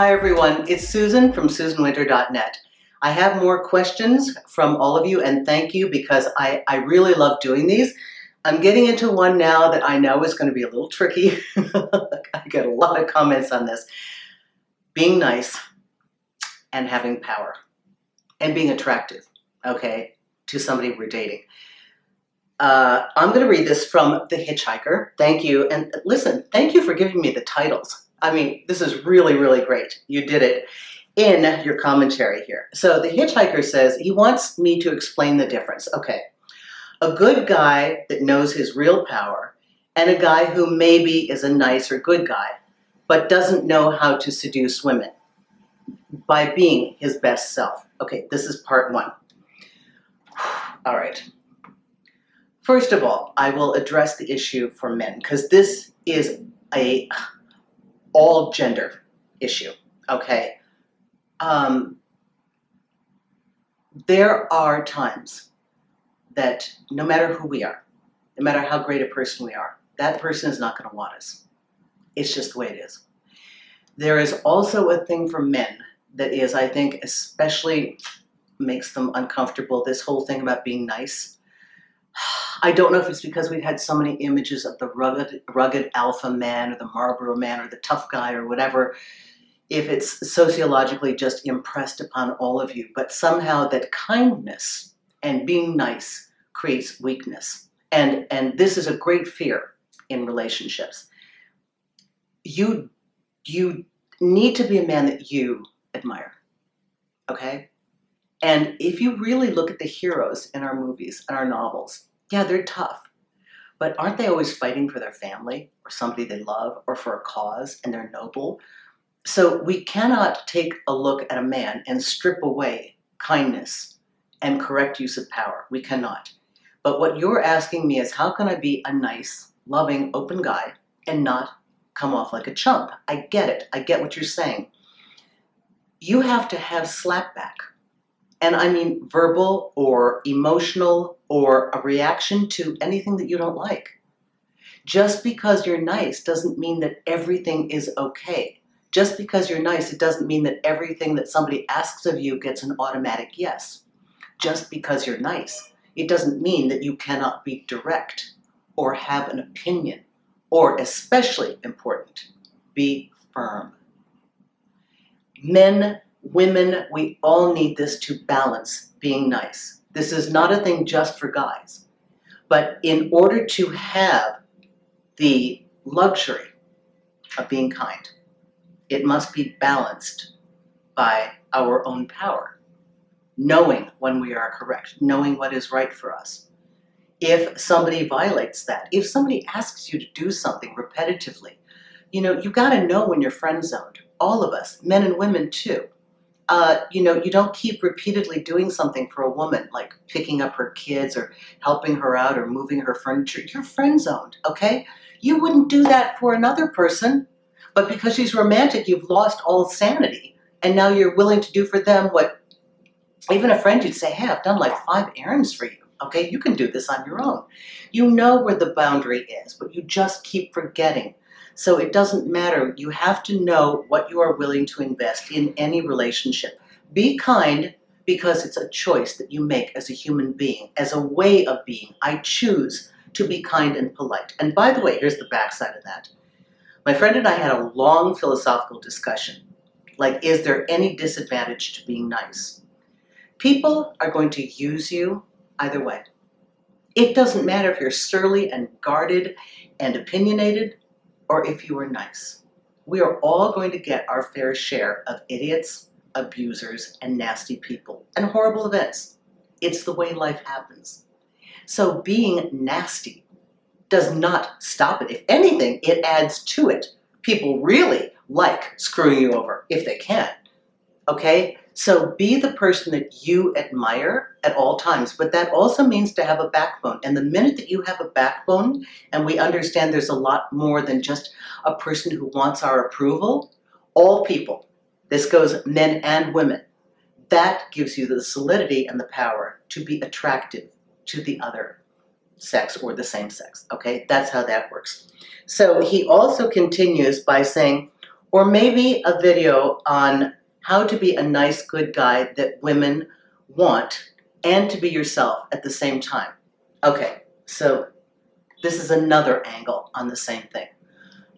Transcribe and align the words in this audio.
Hi 0.00 0.12
everyone, 0.12 0.64
it's 0.66 0.88
Susan 0.88 1.30
from 1.30 1.48
susanwinter.net. 1.48 2.56
I 3.02 3.10
have 3.10 3.42
more 3.42 3.62
questions 3.62 4.34
from 4.48 4.76
all 4.76 4.96
of 4.96 5.06
you 5.06 5.20
and 5.20 5.44
thank 5.44 5.74
you 5.74 5.90
because 5.90 6.26
I, 6.38 6.62
I 6.68 6.76
really 6.76 7.12
love 7.12 7.38
doing 7.42 7.66
these. 7.66 7.92
I'm 8.46 8.62
getting 8.62 8.86
into 8.86 9.12
one 9.12 9.36
now 9.36 9.70
that 9.70 9.86
I 9.86 9.98
know 9.98 10.24
is 10.24 10.32
going 10.32 10.48
to 10.48 10.54
be 10.54 10.62
a 10.62 10.70
little 10.70 10.88
tricky. 10.88 11.36
I 11.54 12.42
get 12.48 12.64
a 12.64 12.70
lot 12.70 12.98
of 12.98 13.08
comments 13.08 13.52
on 13.52 13.66
this. 13.66 13.84
Being 14.94 15.18
nice 15.18 15.58
and 16.72 16.88
having 16.88 17.20
power 17.20 17.56
and 18.40 18.54
being 18.54 18.70
attractive, 18.70 19.26
okay, 19.66 20.16
to 20.46 20.58
somebody 20.58 20.92
we're 20.92 21.08
dating. 21.08 21.42
Uh, 22.58 23.02
I'm 23.18 23.34
going 23.34 23.42
to 23.42 23.50
read 23.50 23.68
this 23.68 23.84
from 23.84 24.22
The 24.30 24.36
Hitchhiker. 24.36 25.08
Thank 25.18 25.44
you. 25.44 25.68
And 25.68 25.94
listen, 26.06 26.46
thank 26.52 26.72
you 26.72 26.82
for 26.82 26.94
giving 26.94 27.20
me 27.20 27.32
the 27.32 27.42
titles. 27.42 28.06
I 28.22 28.32
mean, 28.32 28.64
this 28.68 28.80
is 28.80 29.04
really, 29.04 29.34
really 29.34 29.60
great. 29.62 30.00
You 30.08 30.26
did 30.26 30.42
it 30.42 30.66
in 31.16 31.64
your 31.64 31.76
commentary 31.76 32.44
here. 32.44 32.66
So 32.72 33.00
The 33.00 33.08
Hitchhiker 33.08 33.64
says 33.64 33.96
he 33.96 34.10
wants 34.10 34.58
me 34.58 34.80
to 34.80 34.92
explain 34.92 35.36
the 35.36 35.46
difference. 35.46 35.88
Okay. 35.94 36.22
A 37.00 37.12
good 37.12 37.46
guy 37.46 38.04
that 38.08 38.22
knows 38.22 38.52
his 38.52 38.76
real 38.76 39.06
power 39.06 39.54
and 39.96 40.10
a 40.10 40.20
guy 40.20 40.44
who 40.44 40.66
maybe 40.66 41.30
is 41.30 41.44
a 41.44 41.52
nice 41.52 41.90
or 41.90 41.98
good 41.98 42.28
guy 42.28 42.48
but 43.08 43.28
doesn't 43.28 43.66
know 43.66 43.90
how 43.90 44.16
to 44.16 44.30
seduce 44.30 44.84
women 44.84 45.10
by 46.28 46.54
being 46.54 46.94
his 47.00 47.16
best 47.16 47.54
self. 47.54 47.84
Okay, 48.00 48.26
this 48.30 48.44
is 48.44 48.58
part 48.58 48.92
one. 48.92 49.10
All 50.86 50.96
right. 50.96 51.22
First 52.62 52.92
of 52.92 53.02
all, 53.02 53.32
I 53.36 53.50
will 53.50 53.74
address 53.74 54.16
the 54.16 54.30
issue 54.30 54.70
for 54.70 54.94
men 54.94 55.18
because 55.18 55.48
this 55.48 55.90
is 56.06 56.40
a 56.72 57.08
all 58.12 58.52
gender 58.52 59.02
issue. 59.40 59.72
Okay. 60.08 60.56
Um, 61.40 61.96
there 64.06 64.52
are 64.52 64.84
times 64.84 65.50
that 66.34 66.70
no 66.90 67.04
matter 67.04 67.32
who 67.34 67.48
we 67.48 67.64
are, 67.64 67.84
no 68.38 68.44
matter 68.44 68.62
how 68.62 68.82
great 68.82 69.02
a 69.02 69.06
person 69.06 69.46
we 69.46 69.54
are, 69.54 69.78
that 69.98 70.20
person 70.20 70.50
is 70.50 70.58
not 70.58 70.78
going 70.78 70.88
to 70.88 70.96
want 70.96 71.14
us. 71.14 71.48
It's 72.16 72.34
just 72.34 72.52
the 72.52 72.58
way 72.58 72.68
it 72.68 72.84
is. 72.84 73.00
There 73.96 74.18
is 74.18 74.40
also 74.44 74.88
a 74.90 75.04
thing 75.04 75.28
for 75.28 75.42
men 75.42 75.78
that 76.14 76.32
is, 76.32 76.54
I 76.54 76.68
think, 76.68 77.00
especially 77.02 77.98
makes 78.58 78.94
them 78.94 79.10
uncomfortable. 79.14 79.84
This 79.84 80.00
whole 80.00 80.26
thing 80.26 80.40
about 80.40 80.64
being 80.64 80.86
nice. 80.86 81.38
I 82.62 82.72
don't 82.72 82.92
know 82.92 83.00
if 83.00 83.08
it's 83.08 83.22
because 83.22 83.48
we've 83.48 83.62
had 83.62 83.80
so 83.80 83.94
many 83.94 84.14
images 84.16 84.64
of 84.64 84.76
the 84.78 84.88
rugged, 84.88 85.42
rugged 85.54 85.90
alpha 85.94 86.30
man 86.30 86.72
or 86.72 86.78
the 86.78 86.90
Marlboro 86.92 87.36
man 87.36 87.60
or 87.60 87.68
the 87.68 87.78
tough 87.78 88.10
guy 88.10 88.34
or 88.34 88.46
whatever, 88.46 88.94
if 89.70 89.88
it's 89.88 90.30
sociologically 90.30 91.14
just 91.14 91.46
impressed 91.46 92.00
upon 92.00 92.32
all 92.32 92.60
of 92.60 92.76
you, 92.76 92.88
but 92.94 93.12
somehow 93.12 93.68
that 93.68 93.92
kindness 93.92 94.94
and 95.22 95.46
being 95.46 95.76
nice 95.76 96.30
creates 96.52 97.00
weakness. 97.00 97.68
And, 97.92 98.26
and 98.30 98.58
this 98.58 98.76
is 98.76 98.86
a 98.86 98.96
great 98.96 99.26
fear 99.26 99.74
in 100.08 100.26
relationships. 100.26 101.06
You, 102.44 102.90
you 103.44 103.84
need 104.20 104.54
to 104.56 104.64
be 104.64 104.78
a 104.78 104.86
man 104.86 105.06
that 105.06 105.30
you 105.30 105.64
admire, 105.94 106.32
okay? 107.30 107.70
And 108.42 108.76
if 108.80 109.00
you 109.00 109.16
really 109.16 109.50
look 109.50 109.70
at 109.70 109.78
the 109.78 109.86
heroes 109.86 110.50
in 110.54 110.62
our 110.62 110.74
movies 110.74 111.24
and 111.28 111.36
our 111.36 111.46
novels, 111.46 112.08
yeah, 112.32 112.44
they're 112.44 112.64
tough. 112.64 113.00
But 113.78 113.94
aren't 113.98 114.18
they 114.18 114.26
always 114.26 114.56
fighting 114.56 114.88
for 114.88 115.00
their 115.00 115.12
family 115.12 115.70
or 115.84 115.90
somebody 115.90 116.24
they 116.24 116.42
love 116.42 116.82
or 116.86 116.94
for 116.94 117.16
a 117.16 117.20
cause 117.20 117.80
and 117.84 117.92
they're 117.92 118.10
noble? 118.12 118.60
So 119.26 119.62
we 119.62 119.84
cannot 119.84 120.46
take 120.46 120.74
a 120.86 120.94
look 120.94 121.30
at 121.30 121.38
a 121.38 121.42
man 121.42 121.82
and 121.86 122.02
strip 122.02 122.42
away 122.42 122.96
kindness 123.18 123.98
and 124.42 124.60
correct 124.60 125.00
use 125.00 125.18
of 125.18 125.28
power. 125.30 125.66
We 125.70 125.82
cannot. 125.82 126.32
But 126.82 127.00
what 127.00 127.18
you're 127.18 127.42
asking 127.42 127.86
me 127.86 128.00
is 128.00 128.12
how 128.12 128.32
can 128.32 128.48
I 128.48 128.54
be 128.54 128.82
a 128.86 128.92
nice, 128.92 129.52
loving, 129.66 130.10
open 130.14 130.40
guy 130.40 130.72
and 131.06 131.22
not 131.22 131.50
come 131.94 132.14
off 132.14 132.32
like 132.32 132.46
a 132.46 132.54
chump? 132.54 132.90
I 133.08 133.26
get 133.30 133.50
it. 133.50 133.68
I 133.72 133.80
get 133.80 134.00
what 134.00 134.16
you're 134.16 134.24
saying. 134.24 134.68
You 136.00 136.22
have 136.22 136.48
to 136.48 136.58
have 136.58 136.84
slapback. 136.84 137.56
And 138.40 138.56
I 138.56 138.68
mean 138.70 139.08
verbal 139.10 139.72
or 139.74 140.22
emotional 140.24 141.18
or 141.28 141.70
a 141.70 141.82
reaction 141.82 142.48
to 142.50 142.76
anything 142.80 143.16
that 143.18 143.28
you 143.28 143.36
don't 143.36 143.56
like. 143.56 144.00
Just 144.86 145.22
because 145.22 145.66
you're 145.66 145.80
nice 145.80 146.22
doesn't 146.22 146.58
mean 146.58 146.80
that 146.80 147.02
everything 147.06 147.70
is 147.70 147.90
okay. 147.98 148.60
Just 148.92 149.16
because 149.16 149.48
you're 149.48 149.62
nice, 149.62 149.92
it 149.92 150.00
doesn't 150.00 150.26
mean 150.26 150.42
that 150.44 150.60
everything 150.64 151.14
that 151.14 151.28
somebody 151.28 151.68
asks 151.68 152.06
of 152.06 152.18
you 152.18 152.40
gets 152.40 152.62
an 152.62 152.74
automatic 152.78 153.32
yes. 153.34 153.82
Just 154.40 154.70
because 154.70 155.06
you're 155.06 155.20
nice, 155.20 155.72
it 155.94 156.08
doesn't 156.08 156.40
mean 156.40 156.68
that 156.68 156.82
you 156.82 156.96
cannot 156.96 157.44
be 157.44 157.64
direct 157.68 158.32
or 158.76 158.94
have 158.94 159.28
an 159.28 159.38
opinion, 159.38 160.00
or 160.48 160.76
especially 160.78 161.58
important, 161.62 162.28
be 162.74 163.10
firm. 163.32 163.72
Men 165.42 166.00
women, 166.22 166.84
we 166.92 167.18
all 167.22 167.52
need 167.52 167.76
this 167.76 167.98
to 168.00 168.18
balance 168.26 168.92
being 169.00 169.28
nice. 169.28 169.80
This 169.92 170.12
is 170.12 170.30
not 170.32 170.52
a 170.52 170.58
thing 170.58 170.86
just 170.86 171.18
for 171.18 171.28
guys. 171.28 171.86
But 172.48 172.78
in 172.82 173.10
order 173.12 173.46
to 173.46 173.66
have 173.70 174.40
the 175.16 175.64
luxury 175.84 176.48
of 177.38 177.48
being 177.48 177.70
kind, 177.70 178.10
it 178.88 179.04
must 179.04 179.32
be 179.32 179.56
balanced 179.60 180.32
by 180.94 181.30
our 181.52 181.86
own 181.86 182.08
power, 182.08 182.60
knowing 183.36 183.90
when 183.98 184.20
we 184.20 184.34
are 184.34 184.52
correct, 184.58 184.96
knowing 185.00 185.38
what 185.38 185.52
is 185.52 185.72
right 185.72 185.92
for 185.92 186.12
us. 186.12 186.50
If 187.20 187.60
somebody 187.60 188.08
violates 188.08 188.64
that, 188.64 188.88
if 188.92 189.06
somebody 189.06 189.46
asks 189.54 189.92
you 189.92 189.98
to 189.98 190.06
do 190.14 190.30
something 190.30 190.74
repetitively, 190.74 191.56
you 192.12 192.20
know, 192.20 192.40
you 192.40 192.50
got 192.50 192.70
to 192.70 192.86
know 192.86 193.06
when 193.06 193.20
you're 193.20 193.30
friend 193.30 193.64
zoned. 193.64 194.00
All 194.18 194.42
of 194.42 194.52
us, 194.52 194.82
men 194.82 195.04
and 195.04 195.16
women 195.16 195.50
too 195.50 195.88
uh, 196.50 196.80
you 196.90 197.00
know, 197.00 197.22
you 197.22 197.30
don't 197.30 197.54
keep 197.54 197.80
repeatedly 197.80 198.40
doing 198.42 198.70
something 198.70 199.08
for 199.08 199.22
a 199.22 199.30
woman, 199.30 199.68
like 199.72 199.94
picking 200.08 200.42
up 200.42 200.52
her 200.56 200.70
kids 200.70 201.16
or 201.16 201.32
helping 201.60 201.94
her 201.94 202.16
out 202.16 202.36
or 202.36 202.48
moving 202.48 202.80
her 202.80 202.96
furniture. 202.96 203.42
You're 203.54 203.62
friend 203.62 204.00
zoned, 204.00 204.36
okay? 204.44 204.84
You 205.20 205.40
wouldn't 205.40 205.68
do 205.68 205.84
that 205.84 206.18
for 206.18 206.34
another 206.34 206.66
person, 206.66 207.28
but 207.72 207.88
because 207.88 208.16
she's 208.16 208.34
romantic, 208.34 208.88
you've 208.88 209.08
lost 209.08 209.40
all 209.46 209.66
sanity. 209.66 210.36
And 210.62 210.74
now 210.74 210.88
you're 210.88 211.14
willing 211.14 211.40
to 211.40 211.52
do 211.52 211.64
for 211.64 211.78
them 211.78 212.08
what 212.08 212.40
even 213.30 213.52
a 213.52 213.58
friend 213.58 213.84
you'd 213.84 213.94
say, 213.94 214.10
hey, 214.10 214.26
I've 214.26 214.42
done 214.42 214.58
like 214.58 214.76
five 214.84 215.08
errands 215.16 215.54
for 215.54 215.66
you. 215.66 215.76
Okay, 216.02 216.28
you 216.30 216.40
can 216.40 216.54
do 216.54 216.66
this 216.66 216.88
on 216.88 217.06
your 217.06 217.22
own. 217.22 217.44
You 217.92 218.10
know 218.10 218.42
where 218.42 218.56
the 218.56 218.74
boundary 218.74 219.20
is, 219.46 219.54
but 219.54 219.72
you 219.72 219.82
just 219.82 220.24
keep 220.24 220.52
forgetting 220.52 221.14
so 221.60 221.76
it 221.76 221.92
doesn't 221.92 222.26
matter. 222.26 222.72
You 222.78 222.88
have 222.88 223.22
to 223.24 223.38
know 223.38 223.84
what 223.88 224.08
you 224.08 224.18
are 224.22 224.32
willing 224.32 224.64
to 224.64 224.82
invest 224.82 225.30
in 225.30 225.52
any 225.58 225.82
relationship. 225.82 226.58
Be 226.94 227.18
kind 227.18 227.74
because 228.06 228.46
it's 228.46 228.56
a 228.56 228.70
choice 228.70 229.18
that 229.18 229.30
you 229.30 229.42
make 229.42 229.70
as 229.76 229.90
a 229.90 229.92
human 229.92 230.32
being, 230.32 230.70
as 230.78 230.94
a 230.94 231.02
way 231.02 231.44
of 231.44 231.62
being. 231.66 231.92
I 232.00 232.16
choose 232.16 232.90
to 233.12 233.28
be 233.28 233.42
kind 233.42 233.76
and 233.76 233.94
polite. 233.94 234.32
And 234.40 234.54
by 234.54 234.72
the 234.72 234.80
way, 234.80 234.98
here's 234.98 235.18
the 235.18 235.28
backside 235.30 235.76
of 235.76 235.84
that. 235.84 236.08
My 236.86 236.94
friend 236.94 237.14
and 237.16 237.28
I 237.28 237.34
had 237.34 237.52
a 237.52 237.68
long 237.74 238.14
philosophical 238.14 238.80
discussion. 238.80 239.42
Like, 239.98 240.24
is 240.24 240.44
there 240.44 240.64
any 240.70 240.96
disadvantage 240.96 241.78
to 241.78 241.86
being 241.86 242.08
nice? 242.08 242.62
People 243.36 243.92
are 244.00 244.10
going 244.10 244.30
to 244.30 244.50
use 244.50 244.90
you 244.90 245.24
either 245.58 245.84
way. 245.84 246.04
It 246.94 247.14
doesn't 247.14 247.44
matter 247.44 247.70
if 247.70 247.80
you're 247.80 247.90
surly 247.90 248.50
and 248.50 248.68
guarded 248.80 249.36
and 249.78 249.94
opinionated 249.94 250.76
or 251.30 251.46
if 251.46 251.68
you 251.68 251.76
were 251.76 251.88
nice. 251.88 252.42
We 252.86 253.00
are 253.00 253.20
all 253.20 253.52
going 253.52 253.70
to 253.70 253.78
get 253.78 254.04
our 254.08 254.24
fair 254.34 254.52
share 254.52 255.04
of 255.06 255.20
idiots, 255.28 255.90
abusers, 256.16 256.98
and 257.02 257.16
nasty 257.16 257.56
people, 257.56 258.04
and 258.16 258.26
horrible 258.26 258.66
events. 258.66 259.18
It's 259.60 259.84
the 259.84 259.94
way 259.94 260.12
life 260.12 260.42
happens. 260.44 261.06
So 261.66 262.02
being 262.02 262.48
nasty 262.52 263.24
does 263.90 264.12
not 264.12 264.60
stop 264.60 265.02
it. 265.02 265.10
If 265.12 265.22
anything, 265.28 265.78
it 265.84 266.04
adds 266.04 266.42
to 266.44 266.68
it. 266.68 266.86
People 267.22 267.62
really 267.62 268.10
like 268.28 268.72
screwing 268.76 269.20
you 269.20 269.32
over 269.32 269.66
if 269.70 269.84
they 269.84 269.98
can. 269.98 270.30
Okay? 271.08 271.58
So 271.80 272.14
be 272.18 272.36
the 272.36 272.52
person 272.52 272.92
that 272.92 273.26
you 273.26 273.56
admire 273.56 274.36
at 274.44 274.54
all 274.54 274.76
times, 274.76 275.16
but 275.16 275.32
that 275.32 275.48
also 275.48 275.82
means 275.82 276.12
to 276.12 276.26
have 276.26 276.38
a 276.38 276.50
backbone. 276.50 277.00
And 277.02 277.16
the 277.16 277.22
minute 277.22 277.56
that 277.56 277.70
you 277.70 277.80
have 277.86 277.98
a 278.02 278.10
backbone 278.10 278.84
and 279.14 279.24
we 279.24 279.38
understand 279.38 279.90
there's 279.90 280.10
a 280.10 280.14
lot 280.14 280.52
more 280.52 280.82
than 280.82 281.00
just 281.00 281.30
a 281.64 281.74
person 281.74 282.14
who 282.14 282.30
wants 282.34 282.62
our 282.62 282.84
approval, 282.84 283.54
all 283.94 284.26
people, 284.26 284.68
this 285.08 285.24
goes 285.24 285.64
men 285.64 286.02
and 286.04 286.34
women, 286.34 286.60
that 287.30 287.72
gives 287.72 287.96
you 287.96 288.06
the 288.06 288.22
solidity 288.22 288.86
and 288.86 289.00
the 289.00 289.04
power 289.04 289.58
to 289.70 289.82
be 289.82 290.02
attractive 290.02 290.68
to 291.06 291.22
the 291.22 291.40
other 291.40 291.80
sex 292.36 292.76
or 292.76 292.92
the 292.92 293.02
same 293.02 293.30
sex. 293.30 293.64
Okay, 293.72 294.04
that's 294.06 294.28
how 294.28 294.42
that 294.42 294.70
works. 294.70 295.08
So 295.46 295.80
he 295.80 296.06
also 296.06 296.50
continues 296.50 297.20
by 297.20 297.40
saying, 297.40 297.90
Or 298.32 298.44
maybe 298.44 299.02
a 299.06 299.18
video 299.22 299.80
on 299.86 300.34
how 300.62 300.86
to 300.86 300.96
be 300.96 301.16
a 301.16 301.22
nice, 301.22 301.62
good 301.62 301.94
guy 301.94 302.32
that 302.34 302.62
women 302.62 303.08
want 303.48 304.10
and 304.44 304.70
to 304.70 304.80
be 304.80 304.88
yourself 304.88 305.46
at 305.52 305.62
the 305.62 305.70
same 305.70 306.00
time. 306.00 306.32
Okay, 306.84 307.22
so 307.46 307.88
this 308.62 308.82
is 308.82 308.90
another 308.90 309.46
angle 309.46 309.90
on 309.94 310.08
the 310.08 310.16
same 310.16 310.42
thing. 310.52 310.68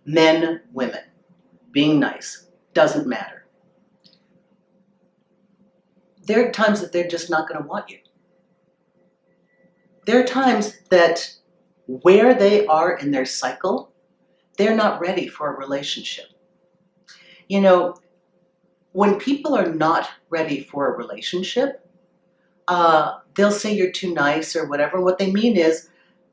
Men, 0.04 0.60
women, 0.72 1.04
being 1.70 2.00
nice 2.00 2.48
doesn't 2.74 3.06
matter. 3.06 3.46
There 6.24 6.46
are 6.46 6.52
times 6.52 6.80
that 6.80 6.92
they're 6.92 7.08
just 7.08 7.30
not 7.30 7.48
going 7.48 7.60
to 7.60 7.66
want 7.66 7.90
you. 7.90 7.98
There 10.06 10.20
are 10.20 10.26
times 10.26 10.78
that 10.90 11.34
where 11.86 12.34
they 12.34 12.66
are 12.66 12.96
in 12.96 13.10
their 13.10 13.24
cycle, 13.24 13.92
they're 14.56 14.76
not 14.76 15.00
ready 15.00 15.28
for 15.28 15.52
a 15.52 15.58
relationship. 15.58 16.26
You 17.48 17.60
know, 17.60 17.96
when 18.92 19.18
people 19.18 19.54
are 19.54 19.72
not 19.72 20.08
ready 20.30 20.62
for 20.62 20.92
a 20.92 20.96
relationship, 20.96 21.86
uh, 22.68 23.18
they'll 23.34 23.50
say 23.50 23.74
you're 23.74 23.90
too 23.90 24.12
nice 24.14 24.54
or 24.54 24.66
whatever. 24.68 25.00
What 25.00 25.18
they 25.18 25.30
mean 25.30 25.56
is, 25.56 25.88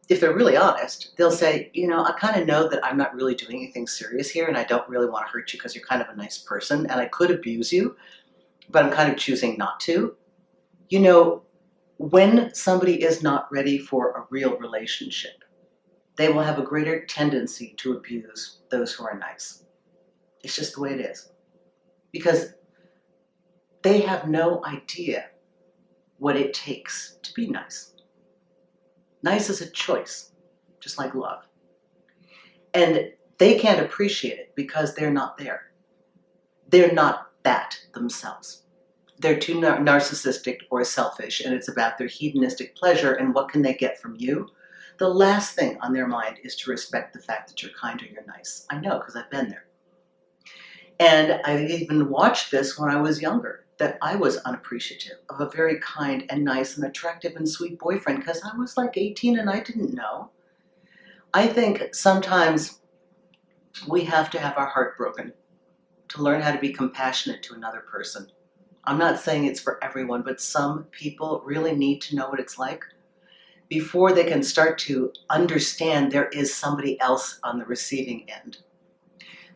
if 0.10 0.20
they're 0.20 0.36
really 0.36 0.58
honest, 0.58 1.16
they'll 1.18 1.32
say, 1.32 1.70
you 1.74 1.88
know, 1.88 2.04
I 2.04 2.14
kind 2.14 2.40
of 2.40 2.48
know 2.48 2.68
that 2.68 2.84
I'm 2.84 2.98
not 2.98 3.14
really 3.14 3.36
doing 3.36 3.58
anything 3.58 3.86
serious 3.86 4.30
here 4.30 4.48
and 4.48 4.58
I 4.58 4.64
don't 4.64 4.90
really 4.90 5.08
want 5.08 5.28
to 5.28 5.32
hurt 5.32 5.54
you 5.54 5.60
because 5.60 5.76
you're 5.76 5.86
kind 5.86 6.02
of 6.02 6.10
a 6.10 6.16
nice 6.16 6.40
person 6.40 6.88
and 6.88 7.00
I 7.00 7.06
could 7.06 7.30
abuse 7.30 7.72
you, 7.72 7.96
but 8.70 8.84
I'm 8.84 8.92
kind 8.92 9.12
of 9.12 9.20
choosing 9.20 9.56
not 9.58 9.80
to. 9.82 10.16
You 10.90 11.00
know, 11.00 11.44
when 11.98 12.54
somebody 12.56 13.04
is 13.04 13.22
not 13.22 13.52
ready 13.52 13.78
for 13.78 14.12
a 14.12 14.26
real 14.32 14.58
relationship, 14.58 15.44
they 16.18 16.30
will 16.30 16.42
have 16.42 16.58
a 16.58 16.64
greater 16.64 17.06
tendency 17.06 17.76
to 17.78 17.94
abuse 17.94 18.62
those 18.72 18.94
who 18.94 19.06
are 19.06 19.18
nice. 19.18 19.64
It's 20.44 20.56
just 20.56 20.74
the 20.74 20.82
way 20.82 20.94
it 20.94 21.02
is. 21.02 21.30
Because 22.12 22.54
they 23.82 24.02
have 24.02 24.28
no 24.28 24.64
idea 24.66 25.26
what 26.18 26.36
it 26.36 26.54
takes 26.54 27.18
to 27.24 27.34
be 27.34 27.48
nice. 27.48 27.94
Nice 29.24 29.50
is 29.50 29.62
a 29.62 29.70
choice, 29.70 30.32
just 30.80 30.98
like 30.98 31.16
love. 31.16 31.44
And 32.74 33.12
they 33.38 33.58
can't 33.58 33.80
appreciate 33.86 34.38
it 34.38 34.54
because 34.56 34.94
they're 34.94 35.12
not 35.12 35.38
there. 35.38 35.72
They're 36.70 36.94
not 36.94 37.32
that 37.44 37.78
themselves. 37.94 38.64
They're 39.20 39.40
too 39.40 39.60
nar- 39.60 39.80
narcissistic 39.80 40.60
or 40.70 40.84
selfish, 40.84 41.42
and 41.42 41.54
it's 41.54 41.68
about 41.68 41.98
their 41.98 42.08
hedonistic 42.08 42.76
pleasure 42.76 43.14
and 43.14 43.34
what 43.34 43.50
can 43.50 43.62
they 43.62 43.74
get 43.74 44.00
from 44.00 44.16
you. 44.18 44.50
The 44.98 45.08
last 45.08 45.56
thing 45.56 45.78
on 45.82 45.94
their 45.94 46.08
mind 46.08 46.40
is 46.44 46.56
to 46.58 46.72
respect 46.72 47.14
the 47.14 47.20
fact 47.20 47.50
that 47.50 47.62
you're 47.62 47.72
kind 47.80 48.02
or 48.02 48.06
you're 48.06 48.26
nice. 48.26 48.66
I 48.70 48.80
know 48.80 49.00
because 49.00 49.16
I've 49.16 49.32
been 49.32 49.50
there. 49.50 49.66
And 51.00 51.40
I 51.46 51.66
even 51.66 52.10
watched 52.10 52.52
this 52.52 52.78
when 52.78 52.90
I 52.90 53.02
was 53.02 53.22
younger 53.22 53.66
that 53.78 53.98
I 54.02 54.16
was 54.16 54.38
unappreciative 54.38 55.20
of 55.30 55.40
a 55.40 55.50
very 55.50 55.80
kind 55.80 56.26
and 56.30 56.44
nice 56.44 56.76
and 56.76 56.86
attractive 56.86 57.38
and 57.38 57.48
sweet 57.48 57.80
boyfriend 57.80 58.20
because 58.20 58.42
I 58.44 58.56
was 58.58 58.76
like 58.76 58.98
18 58.98 59.40
and 59.40 59.50
I 59.50 59.62
didn't 59.62 59.94
know. 59.94 60.30
I 61.34 61.48
think 61.48 61.96
sometimes 61.96 62.82
we 63.88 64.04
have 64.04 64.30
to 64.32 64.40
have 64.40 64.58
our 64.58 64.66
heart 64.66 64.98
broken 64.98 65.32
to 66.10 66.22
learn 66.22 66.42
how 66.42 66.52
to 66.52 66.60
be 66.60 66.74
compassionate 66.74 67.42
to 67.44 67.54
another 67.54 67.80
person. 67.80 68.28
I'm 68.84 68.98
not 68.98 69.20
saying 69.20 69.46
it's 69.46 69.60
for 69.60 69.82
everyone, 69.84 70.24
but 70.24 70.42
some 70.42 70.86
people 70.86 71.42
really 71.46 71.76
need 71.76 72.02
to 72.02 72.16
know 72.16 72.28
what 72.28 72.40
it's 72.40 72.58
like 72.58 72.84
before 73.70 74.12
they 74.12 74.24
can 74.24 74.42
start 74.44 74.80
to 74.80 75.14
understand 75.30 76.12
there 76.12 76.30
is 76.30 76.54
somebody 76.54 77.00
else 77.00 77.40
on 77.44 77.60
the 77.60 77.66
receiving 77.66 78.28
end. 78.30 78.58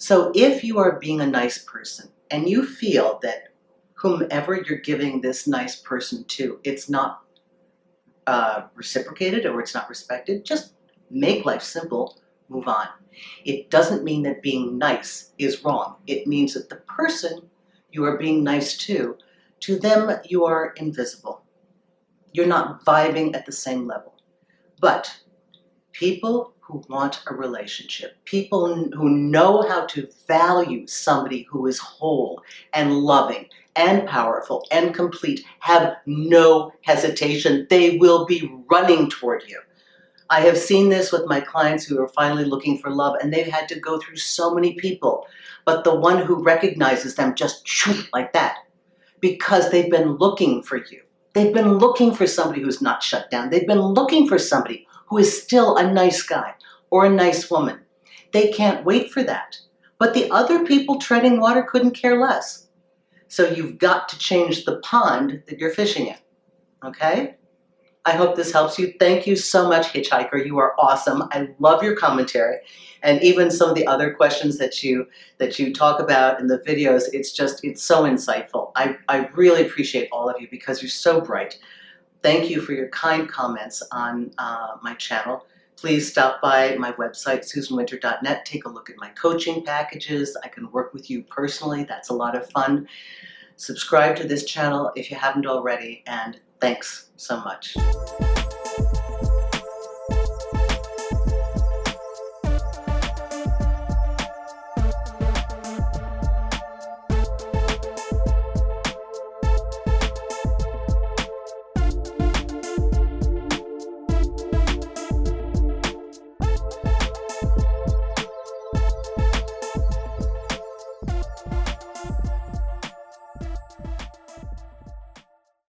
So 0.03 0.33
if 0.35 0.65
you 0.65 0.79
are 0.79 0.99
being 0.99 1.21
a 1.21 1.25
nice 1.25 1.59
person 1.59 2.09
and 2.29 2.49
you 2.49 2.65
feel 2.65 3.21
that 3.23 3.53
whomever 3.93 4.61
you're 4.61 4.79
giving 4.79 5.21
this 5.21 5.47
nice 5.47 5.77
person 5.77 6.25
to, 6.25 6.59
it's 6.65 6.89
not 6.89 7.21
uh, 8.27 8.63
reciprocated 8.75 9.45
or 9.45 9.61
it's 9.61 9.73
not 9.73 9.87
respected, 9.87 10.43
just 10.43 10.73
make 11.09 11.45
life 11.45 11.61
simple, 11.61 12.19
move 12.49 12.67
on. 12.67 12.87
It 13.45 13.69
doesn't 13.69 14.03
mean 14.03 14.23
that 14.23 14.41
being 14.41 14.77
nice 14.77 15.31
is 15.37 15.63
wrong. 15.63 15.95
It 16.05 16.27
means 16.27 16.53
that 16.55 16.67
the 16.67 16.83
person 16.85 17.49
you 17.93 18.03
are 18.03 18.17
being 18.17 18.43
nice 18.43 18.75
to, 18.79 19.17
to 19.61 19.79
them 19.79 20.11
you 20.25 20.43
are 20.43 20.73
invisible. 20.75 21.45
You're 22.33 22.45
not 22.45 22.83
vibing 22.83 23.37
at 23.37 23.45
the 23.45 23.53
same 23.53 23.87
level. 23.87 24.15
But 24.81 25.22
people 25.93 26.53
who 26.59 26.83
want 26.89 27.23
a 27.27 27.35
relationship, 27.35 28.15
people 28.25 28.73
who 28.91 29.09
know 29.09 29.61
how 29.67 29.85
to 29.85 30.07
value 30.27 30.87
somebody 30.87 31.43
who 31.43 31.67
is 31.67 31.77
whole 31.79 32.41
and 32.73 32.93
loving 32.93 33.47
and 33.75 34.07
powerful 34.07 34.65
and 34.71 34.93
complete 34.93 35.45
have 35.59 35.95
no 36.05 36.71
hesitation. 36.81 37.67
They 37.69 37.97
will 37.97 38.25
be 38.25 38.51
running 38.71 39.09
toward 39.09 39.43
you. 39.47 39.59
I 40.29 40.39
have 40.41 40.57
seen 40.57 40.89
this 40.89 41.11
with 41.11 41.27
my 41.27 41.41
clients 41.41 41.83
who 41.85 42.01
are 42.01 42.07
finally 42.07 42.45
looking 42.45 42.79
for 42.79 42.89
love, 42.89 43.17
and 43.21 43.31
they've 43.31 43.45
had 43.45 43.67
to 43.69 43.79
go 43.79 43.99
through 43.99 44.15
so 44.15 44.53
many 44.53 44.73
people. 44.75 45.27
But 45.65 45.83
the 45.83 45.93
one 45.93 46.25
who 46.25 46.43
recognizes 46.43 47.15
them 47.15 47.35
just 47.35 47.67
shoot 47.67 48.09
like 48.13 48.33
that, 48.33 48.57
because 49.19 49.69
they've 49.69 49.91
been 49.91 50.13
looking 50.13 50.63
for 50.63 50.77
you. 50.77 51.01
They've 51.33 51.53
been 51.53 51.77
looking 51.77 52.13
for 52.13 52.25
somebody 52.25 52.61
who's 52.61 52.81
not 52.81 53.03
shut 53.03 53.29
down. 53.31 53.49
They've 53.49 53.67
been 53.67 53.81
looking 53.81 54.27
for 54.27 54.39
somebody 54.39 54.87
who 55.13 55.19
is 55.19 55.43
still 55.43 55.77
a 55.77 55.93
nice 55.93 56.23
guy 56.23 56.55
or 56.89 57.05
a 57.05 57.09
nice 57.09 57.51
woman. 57.51 57.79
They 58.31 58.51
can't 58.51 58.83
wait 58.83 59.11
for 59.11 59.21
that. 59.21 59.59
But 59.99 60.15
the 60.15 60.27
other 60.31 60.65
people 60.65 60.97
treading 60.97 61.39
water 61.39 61.61
couldn't 61.61 61.91
care 61.91 62.19
less. 62.19 62.67
So 63.27 63.47
you've 63.47 63.77
got 63.77 64.09
to 64.09 64.17
change 64.17 64.65
the 64.65 64.79
pond 64.79 65.43
that 65.45 65.59
you're 65.59 65.69
fishing 65.69 66.07
in. 66.07 66.15
Okay? 66.83 67.35
I 68.05 68.13
hope 68.13 68.35
this 68.35 68.51
helps 68.51 68.79
you. 68.79 68.91
Thank 68.99 69.27
you 69.27 69.35
so 69.35 69.69
much, 69.69 69.93
Hitchhiker. 69.93 70.43
You 70.43 70.57
are 70.57 70.73
awesome. 70.79 71.21
I 71.31 71.49
love 71.59 71.83
your 71.83 71.95
commentary. 71.95 72.57
And 73.03 73.21
even 73.21 73.51
some 73.51 73.69
of 73.69 73.75
the 73.75 73.85
other 73.85 74.15
questions 74.15 74.57
that 74.57 74.81
you 74.81 75.05
that 75.37 75.59
you 75.59 75.71
talk 75.75 75.99
about 75.99 76.39
in 76.39 76.47
the 76.47 76.57
videos, 76.57 77.03
it's 77.13 77.31
just 77.31 77.63
it's 77.63 77.83
so 77.83 78.01
insightful. 78.03 78.71
I, 78.75 78.95
I 79.09 79.27
really 79.35 79.61
appreciate 79.61 80.09
all 80.11 80.27
of 80.27 80.41
you 80.41 80.47
because 80.49 80.81
you're 80.81 80.89
so 80.89 81.21
bright. 81.21 81.59
Thank 82.23 82.49
you 82.49 82.61
for 82.61 82.71
your 82.71 82.87
kind 82.87 83.27
comments 83.27 83.83
on 83.91 84.31
uh, 84.37 84.77
my 84.81 84.93
channel. 84.93 85.45
Please 85.75 86.09
stop 86.09 86.41
by 86.41 86.77
my 86.77 86.93
website, 86.93 87.39
susanwinter.net. 87.39 88.45
Take 88.45 88.63
a 88.63 88.69
look 88.69 88.89
at 88.89 88.95
my 88.97 89.09
coaching 89.09 89.61
packages. 89.61 90.37
I 90.41 90.47
can 90.47 90.71
work 90.71 90.93
with 90.93 91.09
you 91.09 91.23
personally. 91.23 91.83
That's 91.83 92.07
a 92.07 92.13
lot 92.13 92.37
of 92.37 92.49
fun. 92.51 92.87
Subscribe 93.57 94.15
to 94.15 94.23
this 94.25 94.45
channel 94.45 94.93
if 94.95 95.11
you 95.11 95.17
haven't 95.17 95.45
already, 95.45 96.01
and 96.07 96.39
thanks 96.61 97.09
so 97.17 97.41
much. 97.41 97.75